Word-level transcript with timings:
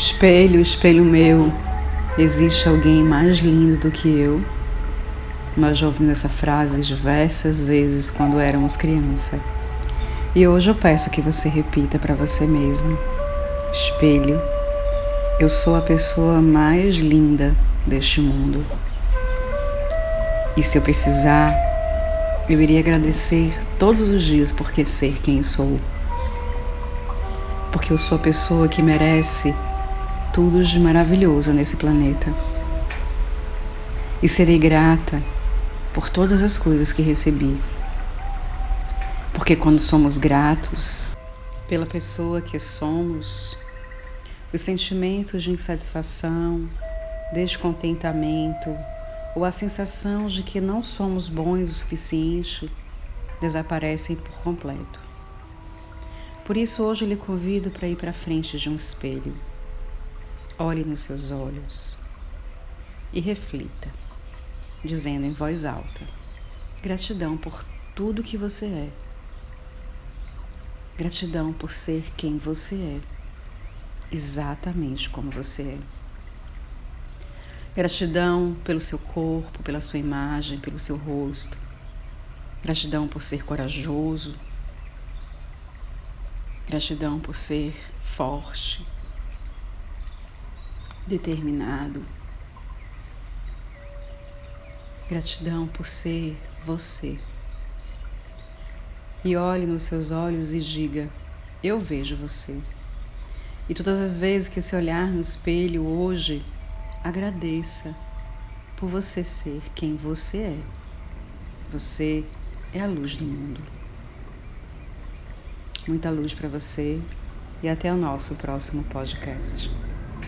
Espelho, 0.00 0.62
espelho 0.62 1.04
meu, 1.04 1.52
existe 2.16 2.66
alguém 2.66 3.04
mais 3.04 3.40
lindo 3.40 3.78
do 3.78 3.90
que 3.90 4.08
eu? 4.08 4.42
Nós 5.54 5.76
já 5.76 5.88
ouvimos 5.88 6.12
essa 6.12 6.28
frase 6.28 6.80
diversas 6.80 7.60
vezes 7.60 8.08
quando 8.08 8.40
éramos 8.40 8.76
criança. 8.76 9.38
E 10.34 10.48
hoje 10.48 10.70
eu 10.70 10.74
peço 10.74 11.10
que 11.10 11.20
você 11.20 11.50
repita 11.50 11.98
para 11.98 12.14
você 12.14 12.46
mesmo: 12.46 12.98
Espelho, 13.74 14.40
eu 15.38 15.50
sou 15.50 15.76
a 15.76 15.82
pessoa 15.82 16.40
mais 16.40 16.94
linda 16.94 17.54
deste 17.86 18.22
mundo. 18.22 18.64
E 20.56 20.62
se 20.62 20.78
eu 20.78 20.82
precisar, 20.82 21.54
eu 22.48 22.58
iria 22.58 22.80
agradecer 22.80 23.52
todos 23.78 24.08
os 24.08 24.24
dias 24.24 24.50
por 24.50 24.72
ser 24.86 25.20
quem 25.22 25.42
sou. 25.42 25.78
Porque 27.70 27.92
eu 27.92 27.98
sou 27.98 28.16
a 28.16 28.20
pessoa 28.20 28.66
que 28.66 28.80
merece 28.80 29.54
tudo 30.32 30.62
de 30.64 30.78
maravilhoso 30.78 31.52
nesse 31.52 31.76
planeta. 31.76 32.32
E 34.22 34.28
serei 34.28 34.58
grata 34.58 35.20
por 35.92 36.08
todas 36.08 36.42
as 36.42 36.56
coisas 36.56 36.92
que 36.92 37.02
recebi. 37.02 37.60
Porque 39.32 39.56
quando 39.56 39.80
somos 39.80 40.18
gratos 40.18 41.08
pela 41.68 41.86
pessoa 41.86 42.40
que 42.40 42.58
somos, 42.58 43.56
os 44.52 44.60
sentimentos 44.60 45.42
de 45.42 45.50
insatisfação, 45.50 46.68
descontentamento 47.32 48.76
ou 49.34 49.44
a 49.44 49.50
sensação 49.50 50.26
de 50.26 50.42
que 50.42 50.60
não 50.60 50.82
somos 50.82 51.28
bons 51.28 51.70
o 51.70 51.72
suficiente 51.72 52.70
desaparecem 53.40 54.16
por 54.16 54.32
completo. 54.42 55.00
Por 56.44 56.56
isso 56.56 56.84
hoje 56.84 57.04
eu 57.04 57.08
lhe 57.08 57.16
convido 57.16 57.70
para 57.70 57.88
ir 57.88 57.96
para 57.96 58.12
frente 58.12 58.58
de 58.58 58.68
um 58.68 58.76
espelho 58.76 59.49
Olhe 60.62 60.84
nos 60.84 61.00
seus 61.00 61.30
olhos 61.30 61.96
e 63.14 63.18
reflita, 63.18 63.88
dizendo 64.84 65.24
em 65.24 65.32
voz 65.32 65.64
alta: 65.64 66.02
Gratidão 66.82 67.34
por 67.34 67.64
tudo 67.94 68.22
que 68.22 68.36
você 68.36 68.66
é. 68.66 68.90
Gratidão 70.98 71.50
por 71.50 71.70
ser 71.70 72.12
quem 72.14 72.36
você 72.36 72.74
é, 72.74 73.00
exatamente 74.12 75.08
como 75.08 75.30
você 75.30 75.62
é. 75.62 75.78
Gratidão 77.74 78.54
pelo 78.62 78.82
seu 78.82 78.98
corpo, 78.98 79.62
pela 79.62 79.80
sua 79.80 79.98
imagem, 79.98 80.60
pelo 80.60 80.78
seu 80.78 80.98
rosto. 80.98 81.56
Gratidão 82.62 83.08
por 83.08 83.22
ser 83.22 83.46
corajoso. 83.46 84.36
Gratidão 86.68 87.18
por 87.18 87.34
ser 87.34 87.74
forte, 88.02 88.86
determinado. 91.10 92.02
Gratidão 95.08 95.66
por 95.66 95.84
ser 95.84 96.38
você. 96.64 97.18
E 99.24 99.36
olhe 99.36 99.66
nos 99.66 99.82
seus 99.82 100.12
olhos 100.12 100.52
e 100.52 100.60
diga: 100.60 101.10
Eu 101.62 101.80
vejo 101.80 102.16
você. 102.16 102.56
E 103.68 103.74
todas 103.74 104.00
as 104.00 104.16
vezes 104.16 104.48
que 104.48 104.62
se 104.62 104.74
olhar 104.74 105.08
no 105.08 105.20
espelho 105.20 105.84
hoje, 105.84 106.44
agradeça 107.02 107.94
por 108.76 108.88
você 108.88 109.24
ser 109.24 109.60
quem 109.74 109.96
você 109.96 110.38
é. 110.38 110.58
Você 111.72 112.24
é 112.72 112.80
a 112.80 112.86
luz 112.86 113.16
do 113.16 113.24
mundo. 113.24 113.60
Muita 115.88 116.10
luz 116.10 116.34
para 116.34 116.48
você 116.48 117.00
e 117.62 117.68
até 117.68 117.92
o 117.92 117.96
nosso 117.96 118.36
próximo 118.36 118.84
podcast. 118.84 119.70